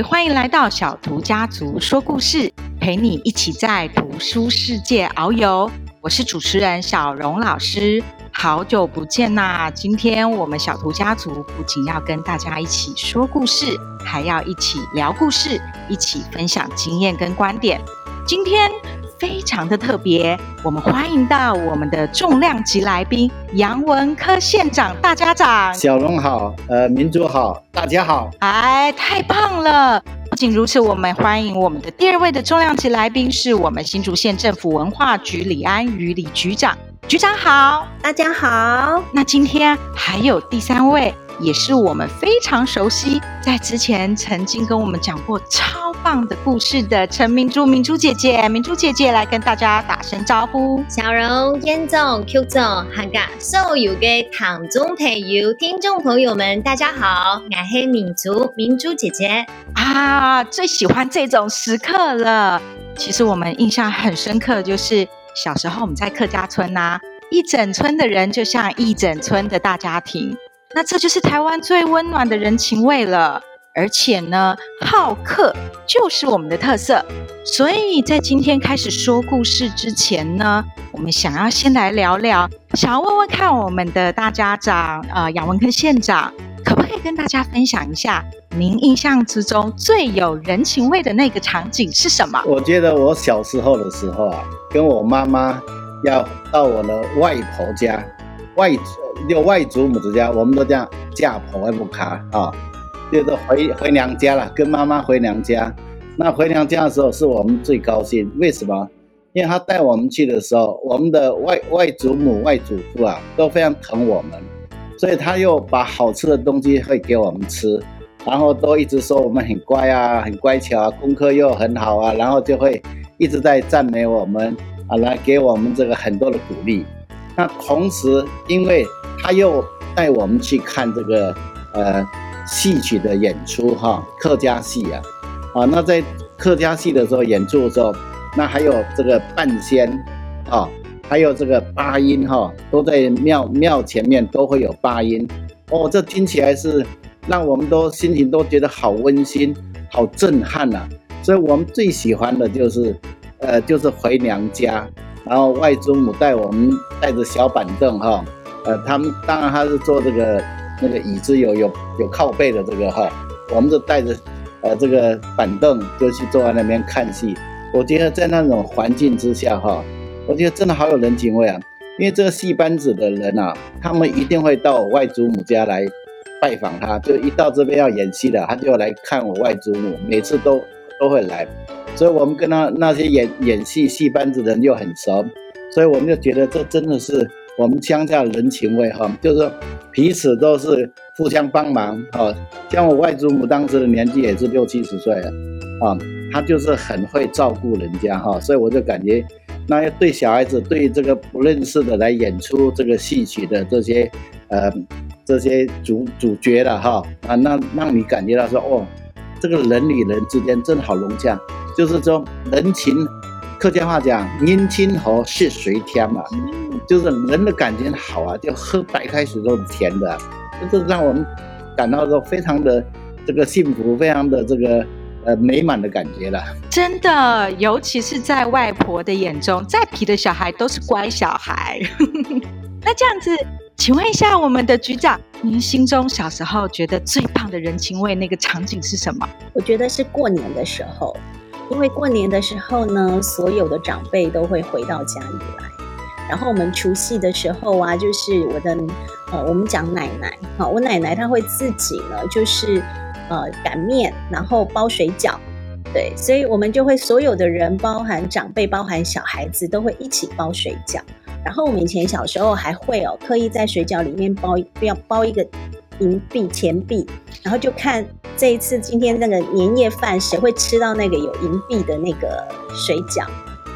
[0.00, 2.50] 欢迎来到小图家族说故事，
[2.80, 5.70] 陪你一起在图书世界遨游。
[6.00, 8.02] 我是主持人小荣老师，
[8.32, 9.70] 好久不见呐！
[9.74, 17.80] 今天我们小图家族不仅要跟大家一起说故事，还要一起聊故事，一起分享经验跟观点。
[18.24, 18.70] 今天。
[19.22, 25.72] 非常的特别，我们欢迎到我们的重量级来宾杨文科县长大家长。
[25.72, 28.28] 小龙好，呃，民族好，大家好。
[28.40, 30.02] 哎，太棒了！
[30.28, 36.76] 不仅如此，我们欢迎我们的第二位的重量级来宾，是我们新竹县政府文化局李安宇李局长。
[37.06, 39.00] 局长好，大家好。
[39.12, 41.14] 那今天还有第三位。
[41.40, 50.82] 也是我们非常熟悉，在之前曾经跟我们讲过超棒的故事的陈明珠，明珠姐姐，明珠姐姐来跟大家打声招呼。
[50.88, 62.60] 小荣、燕总、Q 总，还有所有的听众朋友、听众朋友们，大家好，我是明珠，明珠姐姐啊，最喜欢这种时刻了。
[62.96, 70.36] 其实我们印象很深刻，就是小时候我们在客家村呐、啊，一整村的人就像一整村的大家庭。
[70.74, 73.42] 那这就是台湾最温暖的人情味了，
[73.74, 75.54] 而且呢，好客
[75.86, 77.04] 就是我们的特色。
[77.44, 86.32] 所以在今天开始说故事之前呢，我们想要先来聊聊，想要问问看我们的大家长，呃，杨文科县长，
[86.64, 92.42] 可不可以跟大家分享一下，您印象之中最有人情味的那个场景是什么？
[92.46, 95.60] 我觉得我小时候的时候啊，跟我妈妈
[96.04, 98.04] 要到我的外婆家，
[98.56, 98.70] 外。
[99.28, 102.50] 就外祖母之家，我们都这样嫁婆外不卡啊，
[103.12, 105.70] 就是回回娘家了，跟妈妈回娘家。
[106.16, 108.88] 那回娘家的时候是我们最高兴，为什么？
[109.34, 114.40] 因为他带我们去的时候，我们的外外祖母、外祖父啊都非常疼我们，
[114.98, 117.78] 所以他又把好吃的东西会给我们吃，
[118.24, 122.80] 然后都一直说我们很乖啊，很乖巧啊，功课又很好啊，然后就会
[123.18, 124.56] 一直在赞美我们
[124.86, 126.86] 啊，来给我们这个很多的鼓励。
[127.36, 128.86] 那同时，因为
[129.22, 129.62] 他又
[129.94, 131.34] 带我们去看这个
[131.72, 132.06] 呃
[132.52, 135.00] 戏曲的演出哈，客家戏啊，
[135.54, 136.04] 啊，那在
[136.36, 137.94] 客家戏的时候演出的时候，
[138.36, 139.90] 那还有这个半仙
[140.50, 140.68] 啊，
[141.08, 145.26] 还有这个八音哈，都在庙庙前面都会有八音
[145.70, 146.84] 哦，这听起来是
[147.26, 149.56] 让我们都心情都觉得好温馨、
[149.90, 150.86] 好震撼呐、
[151.22, 152.94] 所以我们最喜欢的就是
[153.38, 154.86] 呃，就是回娘家，
[155.24, 156.70] 然后外祖母带我们
[157.00, 158.22] 带着小板凳哈。
[158.66, 160.40] 呃，他们当然他是坐这个
[160.82, 163.08] 那个椅子有有有靠背的这个哈，
[163.54, 164.16] 我们就带着
[164.62, 167.34] 呃这个板凳就去坐在那边看戏。
[167.72, 169.82] 我觉得在那种环境之下哈，
[170.26, 171.58] 我觉得真的好有人情味啊。
[171.98, 175.86] 因为这个戏班子的人啊，他们一定会到我外祖母家来
[176.40, 180.60] 拜访他，就一到这边要演戏的，他就来看我外祖母，每次都
[180.98, 181.46] 都会来。
[181.94, 185.24] 所以我们跟他那些演演戏戏班子的人又很熟，
[185.70, 187.30] 所以我们就觉得这真的是。
[187.58, 189.50] 我们乡下人情味哈，就是
[189.90, 192.34] 彼此都是互相帮忙啊。
[192.70, 195.28] 像我外祖母当时的年纪也是六七十岁了
[195.82, 195.96] 啊，
[196.32, 199.22] 她就是很会照顾人家哈，所以我就感觉，
[199.68, 204.10] 那要对小孩子对这个不认识的来演出这个戏曲的这些
[204.48, 204.72] 呃
[205.24, 208.86] 这些主主角的哈啊，那让你感觉到说哦，
[209.40, 211.38] 这个人与人之间真好融洽，
[211.76, 212.96] 就是说人情。
[213.62, 216.24] 客家话讲“人情好似水甜”嘛，
[216.84, 220.18] 就是人的感情好啊，就喝白开水都是甜的，
[220.68, 221.24] 这是让我们
[221.76, 222.84] 感到说非常的
[223.24, 224.84] 这个幸福，非常的这个
[225.24, 226.42] 呃美满的感觉了。
[226.68, 231.80] 真的，尤其是在外婆的眼中，再皮的小孩都是乖小孩。
[232.82, 233.30] 那这样子，
[233.76, 239.28] 请问一下我们的局长，您心中小时候觉得最棒的人情味那个场景是什么？
[239.52, 241.16] 我觉得是过年的时候。
[241.72, 245.64] 因为过年的时候呢，所有的长辈都会回到家里来，
[246.28, 248.76] 然后我们除夕的时候啊，就是我的
[249.32, 252.82] 呃，我们讲奶奶，好，我奶奶她会自己呢，就是
[253.30, 255.34] 呃擀面，然后包水饺，
[255.94, 261.00] 对，所以我们就会所有的人，包含长辈，包含小孩子，都会一起包水饺。
[261.42, 265.44] 然后我们以前小时候还会哦，特意在水饺里面包，要包一个
[266.00, 267.06] 银币、钱币，
[267.42, 268.04] 然后就看。
[268.34, 272.42] 这一次今天那个年夜饭，谁会吃到那个有银币的那个
[272.74, 273.26] 水饺？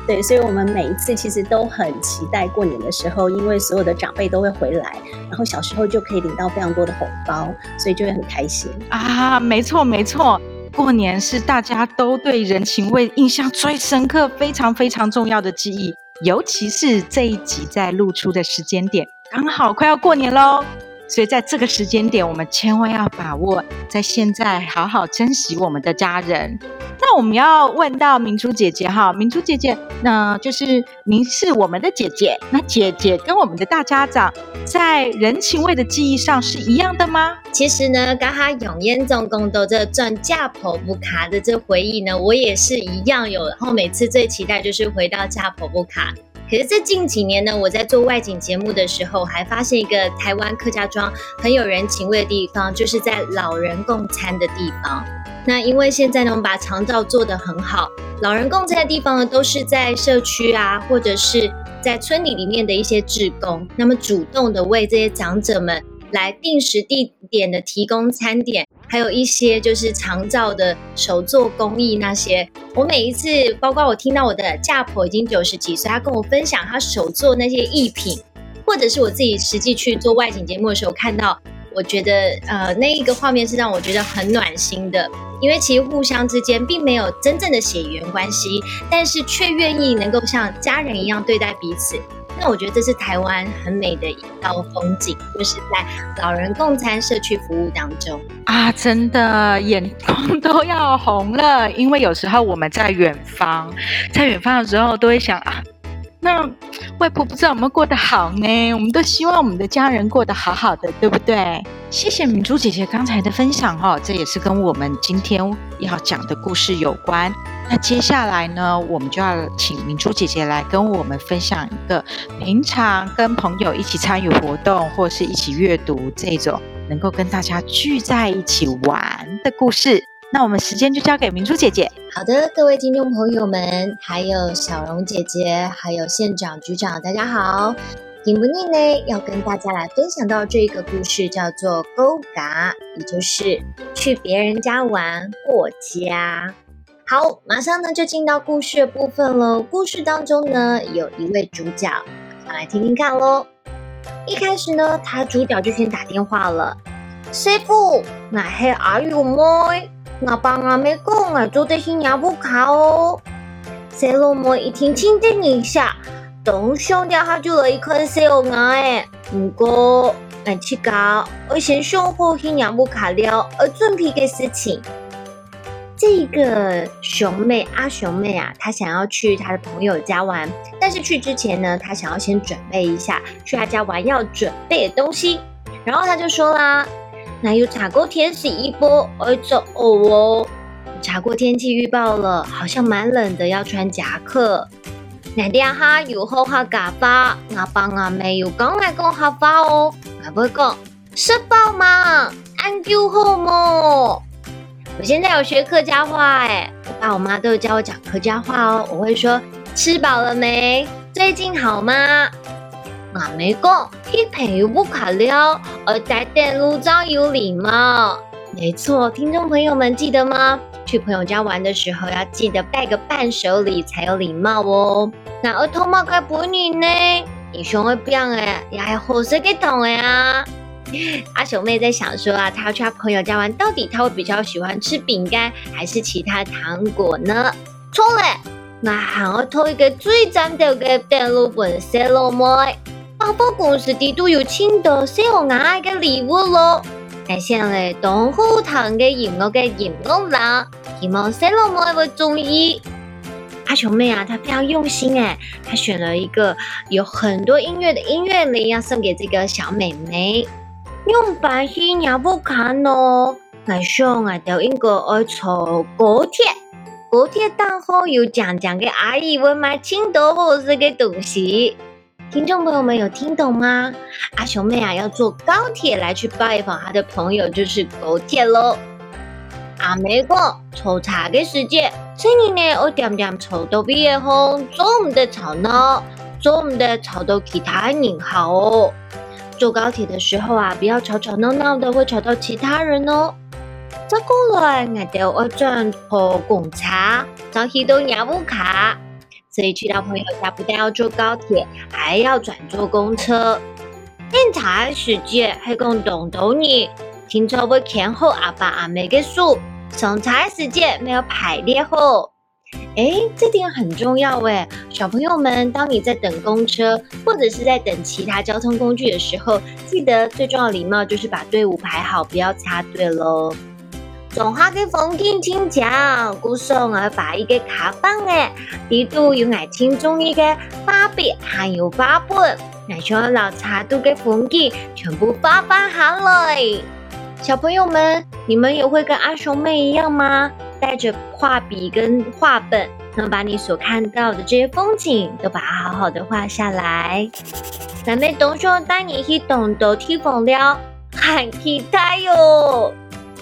[0.07, 4.97] 对，所以我们每一次其实都很期待过年的时候，因为所有的长辈都会回来，
[5.29, 9.39] 然后小时候就可以领到非常多的红包，所以就会很开心啊！
[9.39, 10.41] 没错没错，
[10.75, 20.65] 过年是大家都对人情味印象最深刻、非常非常重要的记忆，尤其是这一集在露出的时间点，刚好快要过年喽。
[21.09, 26.59] 所以在这个时间点，我们千万要把握在现在，好好珍惜我们的家人。
[27.01, 34.33] 那我们要问到明珠姐姐哈，明珠姐姐，那就是您是我们的姐姐，那姐姐跟我们的大家长
[34.65, 37.37] 在人情味的记忆上是一样的吗？
[37.53, 46.15] 其实呢，刚刚永燕总共都这赚嫁婆不卡的这回忆呢，我也是一样有，然后每次最期待就是回到嫁婆不卡。
[46.49, 55.05] 可是在近几年呢，我在做外景节目的时候，还发现一个台湾客家庄很有人情味的地方，就是在老人共餐的地方。
[55.45, 57.89] 那因为现在呢，我们把长照做得很好，
[58.21, 61.51] 老人共餐的地方呢，都是在社区啊，或者是
[61.81, 65.83] 在村里里面的一些志工，那么主动的为这些长者们
[66.17, 68.67] 来定时定点的提供餐点。
[68.89, 73.29] 还有一些就是长照的手作工艺那些，我每一次，
[73.61, 78.19] 包括我听到我的嫁婆已经九十几岁，她跟我分享她手做那些艺品，
[78.65, 81.39] 或者是我自己实际去做外景节目的时候看到，
[81.75, 82.13] 我觉得
[82.47, 85.11] 呃那一个画面是让我觉得很暖心的，
[85.43, 88.49] 因为其实互相之间并没有真正的血缘关系，
[88.91, 92.01] 但是却愿意能够像家人一样对待彼此。
[92.39, 101.71] 那我觉得这是台湾很美的一道风景，就是在老人共餐社区服务当中啊，真的眼眶 都要红了。
[101.73, 103.73] 因为有时候我们在远方，
[104.13, 105.63] 在远方的时候都会想啊，
[106.21, 106.49] 那
[106.99, 108.75] 外婆不知道有没有过得好呢？
[108.75, 111.63] 我们都希望我们的家人过得好好的，对不对？
[111.89, 115.41] 谢谢明珠姐姐刚才的分享哦，这也是跟我们今天
[115.79, 117.33] 要讲的故事有关。
[117.69, 122.05] 那接下来呢，我们就要请明珠姐姐来跟我们分享一个
[122.39, 130.03] 平常跟朋友一起参与活动，或是一起阅读这种能够跟大家聚在一起玩的故事。
[130.33, 131.91] 那我们时间就交给明珠姐姐。
[132.15, 137.75] 好的，各位听众朋友们，还有小蓉姐姐，还有县长、局长，大家好。
[138.25, 143.61] 今不腻呢，要跟大家来分享到这个故事，叫做“勾嘎”，也就是
[143.95, 146.55] 去别人家玩过家。
[147.09, 149.61] 好，马上呢就进到故事的部分了。
[149.61, 151.89] 故事当中呢，有一位主角，
[152.45, 153.47] 我来听听看喽。
[154.27, 156.77] 一开始呢，他主角就先打电话了
[157.33, 159.89] ：“师傅，我是阿玉妹，
[160.21, 163.21] 我帮阿妹讲啊，做的新娘不卡哦。”
[163.95, 165.95] 细路妹一听，轻震一下，
[166.43, 169.07] 当上掉下就了一块小牙诶。
[169.31, 170.13] 不过，
[170.45, 174.83] 俺去搞，我先想好新娘不卡了，而准备的事情。
[175.99, 180.47] 这个熊妹阿熊妹啊，她想要去她的朋友家玩，
[180.79, 185.41] 但是去之前呢，她想要先准备一下去她家玩要准备的东西。
[185.87, 186.87] 然后她就说啦
[187.41, 190.47] ：“那有查过天气预报，而走哦，
[191.01, 194.69] 查过天气预报了，好像蛮冷的，要穿夹克。
[195.35, 199.95] 那底下有好下假发，阿爸阿妹有讲来讲哈发哦，
[200.25, 200.77] 阿不讲
[201.15, 202.31] 吃饱吗？
[202.59, 204.23] 安就好么？”
[204.99, 208.89] 我现在有学客家话哎，我爸我妈都有教我讲客家话哦。
[208.91, 209.39] 我会说
[209.75, 210.89] 吃饱了没？
[211.13, 212.27] 最近好吗？
[213.13, 218.19] 我没讲，去朋友不卡了，而带电路装有礼貌。
[218.53, 220.59] 没错，听众朋友们记得吗？
[220.87, 225.13] 去朋友家玩的时候要记得带个伴手礼才有礼貌哦。
[225.43, 226.87] 那儿童帽该不你呢？
[227.53, 230.43] 你熊会变哎，也还好色给懂哎啊。
[231.35, 237.53] 阿熊妹在想说啊，她要去她朋友家玩，到底她会比较喜欢吃饼干还是其他糖果呢？
[237.93, 238.23] 错了，
[238.81, 242.77] 那喊我偷一个最赞的个电路本细路妹，
[243.19, 246.83] 百货公司里都有青岛小爱的礼物咯。
[247.27, 250.69] 感谢嘞，东湖堂的音乐的音乐啦，
[251.01, 252.81] 希望细路妹会中意。
[253.67, 256.57] 阿熊妹啊，她非常用心哎，她选了一个
[256.89, 260.47] 有很多音乐的音乐铃，要送给这个小妹妹。
[261.09, 263.37] 用白戏也不看咯，
[263.67, 266.45] 我想啊，就应该要坐高铁。
[267.13, 271.77] 高铁等候有讲讲嘅阿姨会买青岛好食嘅东西。
[272.33, 273.93] 听众朋友们有听懂吗？
[274.35, 278.77] 阿熊妹啊，要坐高铁来去拜访她的朋友，就是高铁咯。
[279.79, 286.03] 阿妹讲抽查嘅时间，所以呢，我点点抽到毕业后，做唔得吵闹，
[286.41, 288.93] 做唔得吵到其他人好哦。
[289.59, 293.35] 坐高铁的时候啊，不要吵吵闹闹的，会吵到其他人哦。
[294.09, 294.87] 再过来，
[295.35, 296.87] 我就要转坐公车，
[297.51, 298.97] 早起都尿不卡，
[299.51, 303.59] 所以去到朋友家不但要坐高铁，还要转坐公车。
[304.31, 306.91] 检查时间还讲东东你，
[307.29, 309.59] 听说会看好阿爸阿妹的书，
[309.91, 312.36] 送茶时间没有排列好。
[312.97, 323.55] 诶，这点很重要诶，小朋友们，当你在等公车或者是在等其他交通工具的时候，记得最重要的礼貌就是把队伍排好，不要插队喽。
[324.31, 328.51] 中华的风景真强，故送我把一个卡棒诶，
[328.89, 336.63] 地图用来轻中一个芭比还有芭本，来将老茶都的风景全部画画下来。
[337.43, 340.51] 小朋友们，你们也会跟阿熊妹一样吗？
[340.81, 347.29] 带着画笔跟画本，能把你所看到的这些风景都把它好好的画下来。
[348.05, 350.79] 咱们董兄带你去东斗提丰了，
[351.15, 352.93] 很期待哟！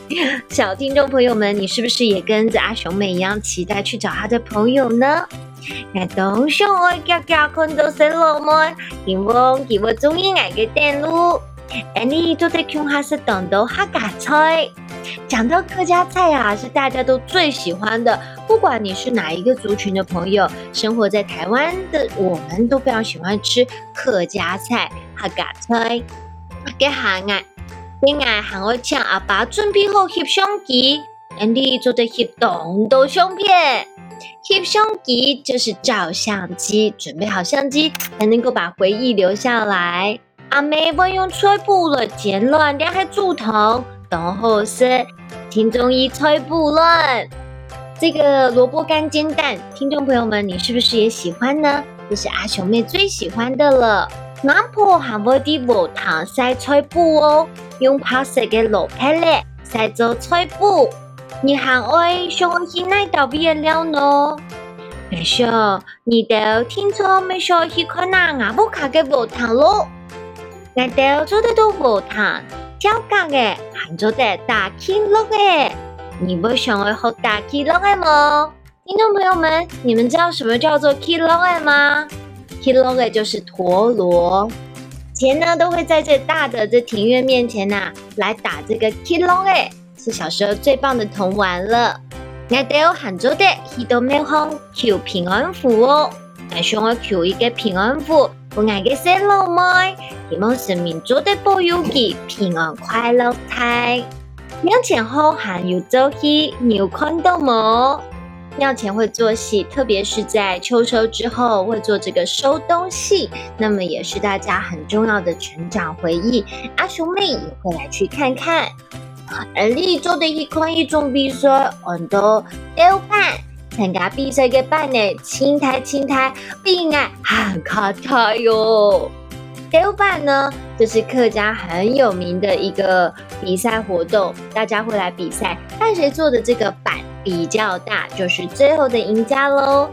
[0.51, 5.27] 小听众朋友们，你是不是也跟着阿雄妹一样期待去找他的朋友呢？
[5.93, 8.77] 那东兄爱家家看到新老门，
[9.07, 11.41] 希望给我中意爱个电路。
[11.95, 14.69] 安妮都在琼哈斯东斗客家菜。
[15.29, 18.19] 讲到客家菜啊，是大家都最喜欢的。
[18.47, 26.01] 不管你是哪一个族群的朋友，生活在台湾的我们都非常喜欢吃客家菜、客家菜。
[26.79, 26.93] 给下
[27.27, 27.45] 爱，
[28.01, 31.01] 给爱喊我请阿爸准备好翕相机，
[31.39, 33.87] 安妮做的翕东斗相片。
[34.49, 40.19] 翕相机就是照相机，准备好相机才能够把回忆留下来。
[40.55, 43.85] 阿妹不用吹布了，剪乱两个竹筒。
[44.09, 45.05] 然后是
[45.51, 47.29] 听众一吹不乱，
[47.99, 51.83] 这个萝卜干煎蛋，听众朋友们，你是不是也喜欢呢？
[52.09, 54.09] 这是阿雄妹最喜欢的了。
[54.47, 57.49] 阿婆还会滴无糖塞吹布哦，
[57.81, 59.27] 用白色的萝卜粒
[59.65, 60.89] 塞做吹布。
[61.43, 64.37] 你还爱想起哪道别料呢？
[65.11, 66.37] 没说，你都
[66.69, 67.67] 听错没说？
[67.67, 69.89] 去看那阿婆卡的无糖咯，
[70.77, 72.43] 我都做得到无糖。
[72.81, 75.73] 小刚诶，喊做的大起落诶，
[76.21, 78.51] 你不想会学大起落诶吗？
[78.85, 82.09] 听众朋友们，你们知道什么叫做起落诶吗？
[82.61, 84.51] 起落诶就是陀螺，
[85.13, 92.01] 以前呢都会在这大的这庭院面前呐、啊，来打这个起落诶，是小时候最棒的童玩了。
[92.51, 96.11] 我都喊做的，许多美好求平安符哦，
[96.51, 98.29] 还想要求一个平安符。
[98.57, 99.97] 我爱个细佬妹，
[100.31, 104.05] 希望生命做得保佑佢平安快乐泰。
[104.63, 108.01] 庙前后还有做戏，你有看到吗？
[108.57, 116.45] 庙前会做戏，特别是在秋收之后会做这个收东戏，那么也是大家很重要的成长回忆。
[116.77, 118.69] 阿雄妹也会来去看看。
[119.57, 122.45] 而你做的一款一种比赛，很多
[122.77, 123.33] 豆瓣。
[123.77, 127.81] 参加比赛的班呢，青苔青苔，比爱很可
[128.17, 129.11] 爱哟。
[129.73, 139.91] 豆瓣呢，就是客家很有名的一个比赛活动，大家会来比赛，看谁做的这个板比较大，就是最后的赢家喽。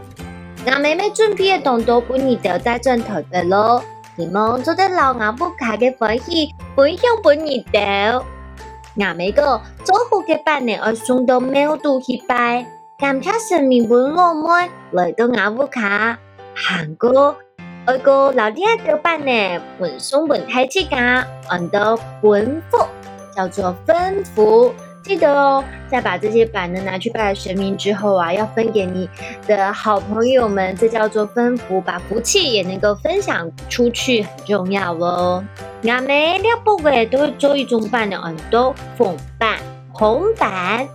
[0.64, 3.82] 那妹妹准备的动作不你都在转头的喽，
[4.14, 8.24] 你们做的老阿不卡的欢喜，分享不你的。
[8.94, 12.64] 那每个做好的班呢，要送到庙都去拜。
[13.02, 16.16] 感谢神明本老妹来到阿武卡，
[16.54, 17.34] 韩国
[17.84, 22.78] 二个老弟爱的伴呢，本松本太子家，俺的本福
[23.34, 25.64] 叫做分福，记得哦。
[25.88, 29.10] 再把这些板呢拿去拜神明之后啊，要分给你
[29.48, 35.42] 的好朋友们，这叫做分福，把福气也能够分享出去，很重要哦。
[35.82, 39.58] 俺们两部位都会做一种板的，俺都红板
[39.90, 40.86] 红板。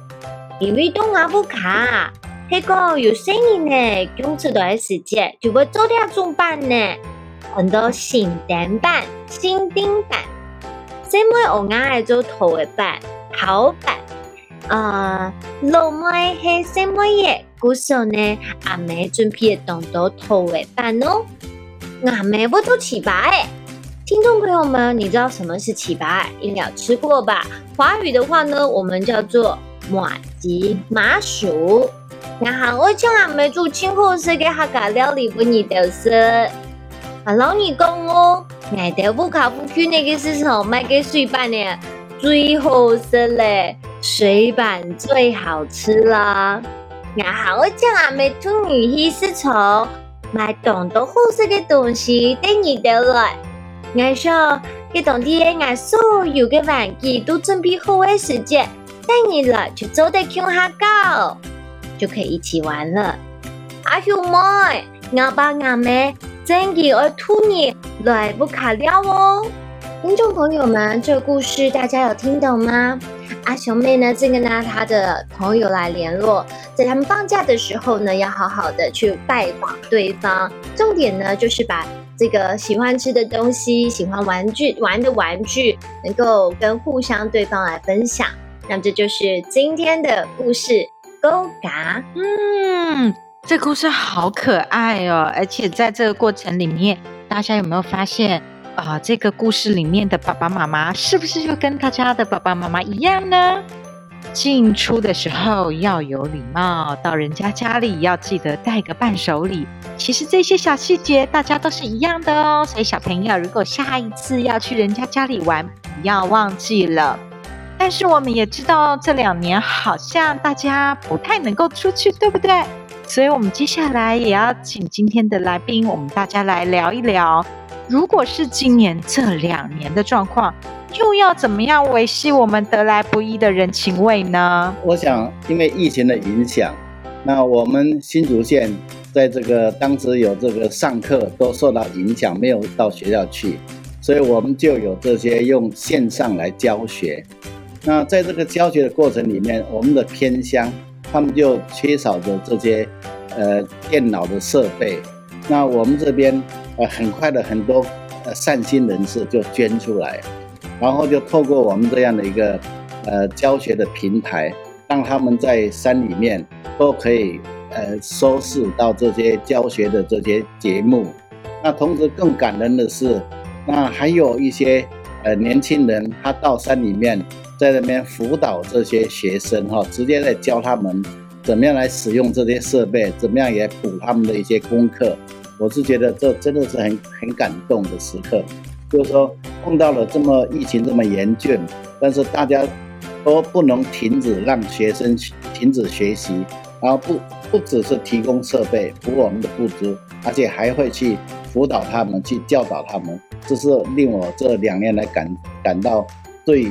[0.60, 2.12] 因为东阿不卡，
[2.50, 6.76] 那个有生意呢，公车段时间就会做两种板呢，
[7.54, 10.20] 很多新单板、新钉板。
[11.08, 13.00] 什么我爱做头的板、
[13.32, 13.96] 头板，
[14.68, 17.42] 啊，老妹系什么嘢？
[17.60, 21.24] 故说呢，阿妹准备的东都头的板哦。
[22.08, 23.46] 阿妹不做糍粑诶，
[24.08, 26.26] 听众朋友们，你知道什么是糍粑？
[26.42, 27.46] 应该吃过吧？
[27.78, 29.56] 华语的话呢，我们叫做。
[29.90, 31.90] 麻糬麻薯，
[32.42, 36.50] 然后我请阿妹做清河市的客家料理，不你都是。
[37.26, 38.46] 我老你讲哦，
[38.78, 41.58] 爱豆腐卡夫区那个市场卖个水板呢，
[42.20, 46.62] 最好吃嘞，水板最好吃啦。
[47.16, 49.88] 然后我请阿妹做女婿市场
[50.32, 53.36] 卖东都好吃的东西，等你到来。
[53.94, 54.62] 我说，
[54.94, 58.68] 给当地俺所有的玩具都准备好的时间。
[59.08, 61.38] 带你了，就走得 Q 下高，
[61.98, 63.16] 就可以一起玩了。
[63.86, 64.86] 阿熊妹，
[65.18, 67.74] 阿爸阿妹整给儿兔年
[68.04, 69.50] 来不卡了哦。
[70.02, 73.00] 听众朋友们，这个故事大家有听懂吗？
[73.46, 76.46] 阿熊妹呢，正跟他他的朋友来联络，
[76.76, 80.52] 在他们放假的时候呢，要好好的去拜访对方。
[80.76, 81.88] 重点呢，就是把
[82.18, 88.28] 这个喜欢吃的东西、喜欢玩具、玩的玩具，能够跟互相对方来分享。
[88.70, 90.88] 那这就是今天的故事，
[91.22, 92.04] 勾嘎。
[92.16, 93.14] 嗯，
[93.46, 96.98] 这故事好可爱哦，而且在这个过程里面，
[97.30, 98.42] 大家有没有发现？
[98.76, 103.64] 啊、这个故事里面的爸爸妈妈是不是就跟大家的爸爸妈妈一样呢？
[104.34, 109.66] 进出的时候要有礼貌，到人家家里要记得带个伴手礼。
[109.98, 112.64] 其实这些小细节大家都是一样的哦。
[112.68, 117.18] 所以小朋友，如果下一次要去人家家里玩，不要忘记了。
[117.78, 122.64] 但是我们也知道，这两年好像大家不太能够出去，对不对？
[123.08, 127.46] 所以我们接下来也要请今天的来宾，我们大家来聊一聊。
[127.88, 130.54] 如果是今年这两年的状况，
[131.00, 134.76] 又要怎么样维系我们得来不易的人情味呢？
[134.84, 136.76] 我想，因为疫情的影响，
[137.24, 138.70] 那我们新竹县
[139.14, 143.58] 在这个当时有这个上课都受到影响，没有到学校去，
[144.02, 147.24] 所以我们就有这些用线上来教学。
[147.88, 150.70] 那在这个教学的过程里面，我们的偏乡
[151.10, 152.86] 他们就缺少着这些
[153.38, 155.00] 呃电脑的设备，
[155.48, 156.44] 那我们这边。
[156.80, 157.84] 呃，很快的，很多
[158.24, 160.22] 呃善心人士就捐出来，
[160.80, 162.60] 然后就透过我们这样的一个
[163.06, 164.54] 呃教学的平台，
[164.88, 166.46] 让他们在山里面
[166.78, 167.40] 都可以
[167.72, 171.08] 呃收视到这些教学的这些节目。
[171.64, 173.20] 那同时更感人的是，
[173.66, 174.88] 那还有一些
[175.24, 177.20] 呃年轻人，他到山里面
[177.58, 181.04] 在那边辅导这些学生哈，直接在教他们
[181.42, 185.18] 怎么样来使用这些设备，怎么样也补他们的一些功课。
[185.60, 188.44] 我是觉得这真的是很很感动的时刻，
[188.92, 191.60] 就是说碰到了这么疫情这么严峻，
[192.00, 192.64] 但是大家
[193.24, 195.18] 都不能停止让学生
[195.56, 196.46] 停止学习，
[196.80, 201.18] 然后不不只是提供设备补我们的不足，而且还会去
[201.52, 206.06] 辅导他们，去教导他们，这是令我这两年来感感到
[206.46, 206.68] 最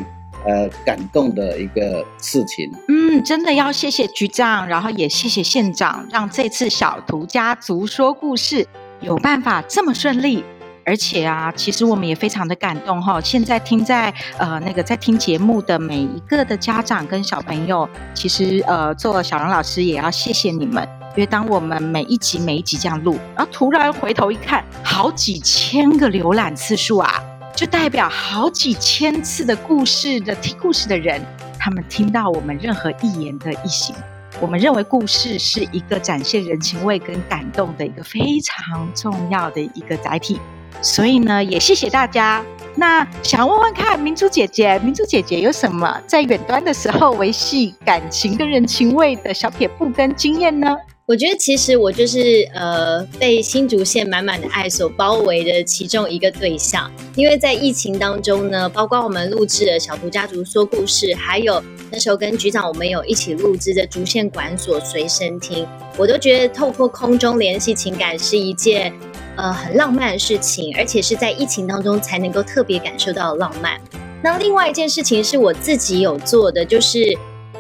[0.46, 2.70] 呃感动的一个事情。
[2.88, 8.66] 嗯，真的要谢谢局长，然后也谢谢县长，让这次小图家族说故事。
[9.02, 10.42] 有办法这么顺利，
[10.82, 13.20] 而且啊，其实我们也非常的感动哈。
[13.20, 20.82] 现在听在呃那个在听节目的每一个的家长跟小朋友，其实呃做小蓉老师也要谢谢你们，
[21.14, 27.22] 因为当我们每一集每一集这样录，然后突然回头一看，好几千个浏览次数啊，
[27.56, 31.18] 就代表好几千次的故事的听故事的人，
[31.58, 33.96] 他们听到我们任何一言的一行。
[34.38, 40.38] 我们认为故事是一个展现人情味跟感动的一个非常重要的一个载体，
[40.82, 42.44] 所以呢，也谢谢大家。
[42.74, 50.76] 那想问问看，明珠姐姐，明珠姐姐有什么在远端的时候维系感情跟人情味的小撇步跟经验呢？
[51.08, 65.64] 我觉得其实我就是呃被新竹县满满的爱所包围的其中一个对象，因为在疫情当中呢，包括我们录制的小图家族说故事，还有那时候跟局长我们有一起录制的竹县管所随身听，
[65.96, 68.92] 我都觉得透过空中联系情感是一件
[69.36, 73.80] 呃很浪漫的事情，而且是在疫情当中才能够特别感受到浪漫。
[74.24, 77.16] 那另外一件事情是我自己有做的，就是。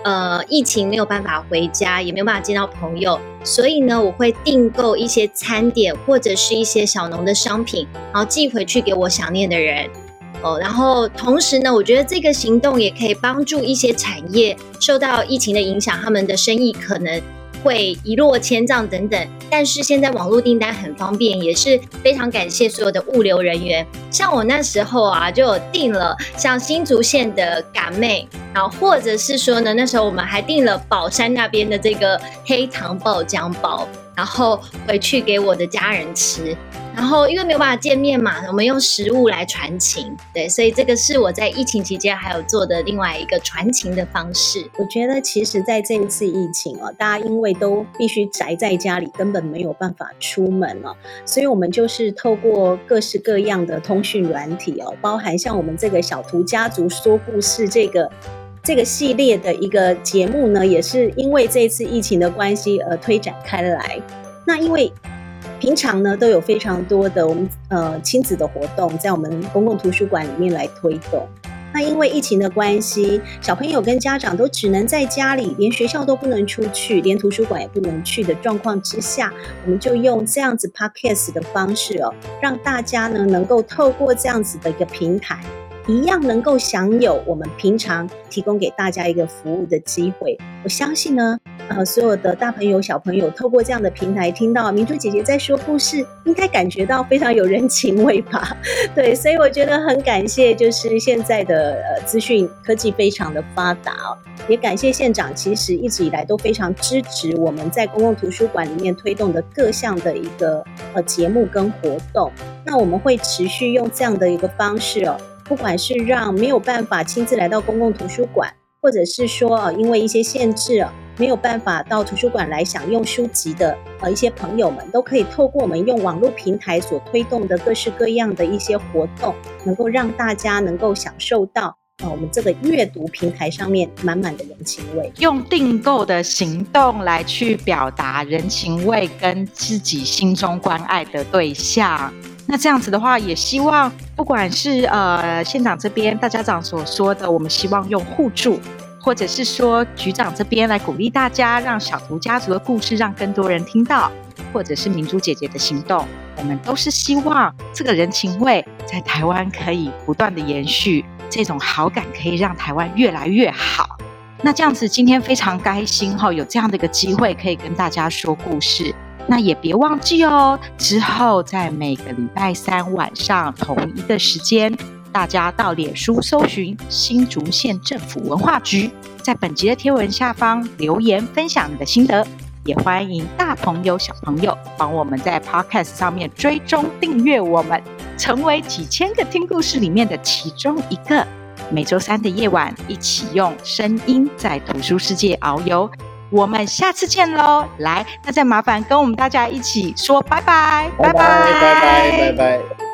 [0.06, 9.90] 呃，疫情没有办法回家，也没有办法见到朋友，所以呢，我会订购一些餐点或者是一些小农的商品，然后寄回去给我想念的人。
[10.42, 17.20] 哦，然后同时呢，我觉得这个行动也可以帮助一些产业受到疫情的影响，他们的生意可能。
[17.66, 23.84] 会一落千丈等等，但是现在网络订单很方便，也是非常感谢所有的物流人员。
[24.08, 36.56] 像我那时候啊，就有订了像新竹县的嘎妹，然后或者是说呢，那时候我们还订了宝山那边的这个黑糖爆浆包，然后回去给我的家人吃。
[36.96, 44.66] 然后因为没有办法见面嘛，我们用食物来传情，对，所以这个是我在疫情期间还有做的另外一个传情的方式。
[44.78, 58.10] 我觉得其实在这一次疫情哦，大家因为都必须宅在家里，根本没有办法出门哦，所以我们就是透过各式各样的通讯软体哦，包含像我们这个小图家族说故事这个
[58.66, 63.96] 这个系列的一个节目呢，也是因为这次疫情的关系而推展开来。
[64.44, 64.92] 那因为
[65.60, 71.24] 平常呢，都有非常多的我们呃亲子的活动在我们公共图书馆里面来推动。
[71.72, 79.32] 那因为疫情的关系，小朋友跟家长都只能在家里，连学校都不能出去，连图书馆也不能去的状况之下，
[79.64, 85.38] 我们就用这样子 podcast 的方式哦，让大家呢能够透过这样子的一个平台，
[85.88, 90.36] 一样能够享有我们平常提供给大家一个服务的机会。
[90.64, 98.56] 我相信呢，呃，所有的大朋友小朋友透过这样的平台听到明珠姐姐在说故事，应该感觉到非常有人情味吧？
[98.96, 103.94] 对，所以我觉得很感谢，就是现在的呃资讯科技非常的发达，
[104.48, 112.32] 也感谢县长，其实一直以来都非常支持我们在公共图书馆里面推动的各项的一个呃节目跟活动。
[112.64, 115.16] 那我们会持续用这样的一个方式哦，
[115.48, 142.12] 不管是让没有办法亲自来到公共图书馆，或者是说因为一些限制没有办法到图书馆来享用书籍的呃一些朋友们，都可以透过我们用网络平台所推动的各式各样的一些活动，能够让大家能够享受到呃我们这个阅读平台上面满满的人情味，用订购的行动来去表达人情味跟自己心中关爱的对象。
[142.46, 148.60] 那这样子的话，也希望不管是呃县长这边大家长所说的，我们希望用互助。
[148.98, 154.10] 或者是说局长这边来鼓励大家，让小图家族的故事让更多人听到，
[154.52, 156.04] 或者是明珠姐姐的行动，
[156.36, 163.96] 我们都是希望这个人情味在台湾可以不断的延续，这种好感可以让台湾越来越好。
[164.42, 168.92] 那这样子今天非常开心哈，有这样的一个机会可以跟大家说故事。
[169.26, 174.76] 那也别忘记哦，之后在每个礼拜三晚上同一个时间。
[175.12, 178.90] 大家到脸书搜寻新竹县政府文化局，
[179.22, 182.26] 在本集的贴文下方留言分享你的心得，
[182.64, 187.82] 也欢迎大朋友小朋友帮我们在 Podcast 上面追踪订阅我们，
[188.18, 191.26] 成为几千个听故事里面的其中一个。
[191.70, 195.90] 每周三的夜晚，一起用声音在图书世界遨游。
[196.30, 197.64] 我们下次见喽！
[197.78, 202.85] 来，那再麻烦跟我们大家一起说拜拜，拜拜，拜拜，拜拜。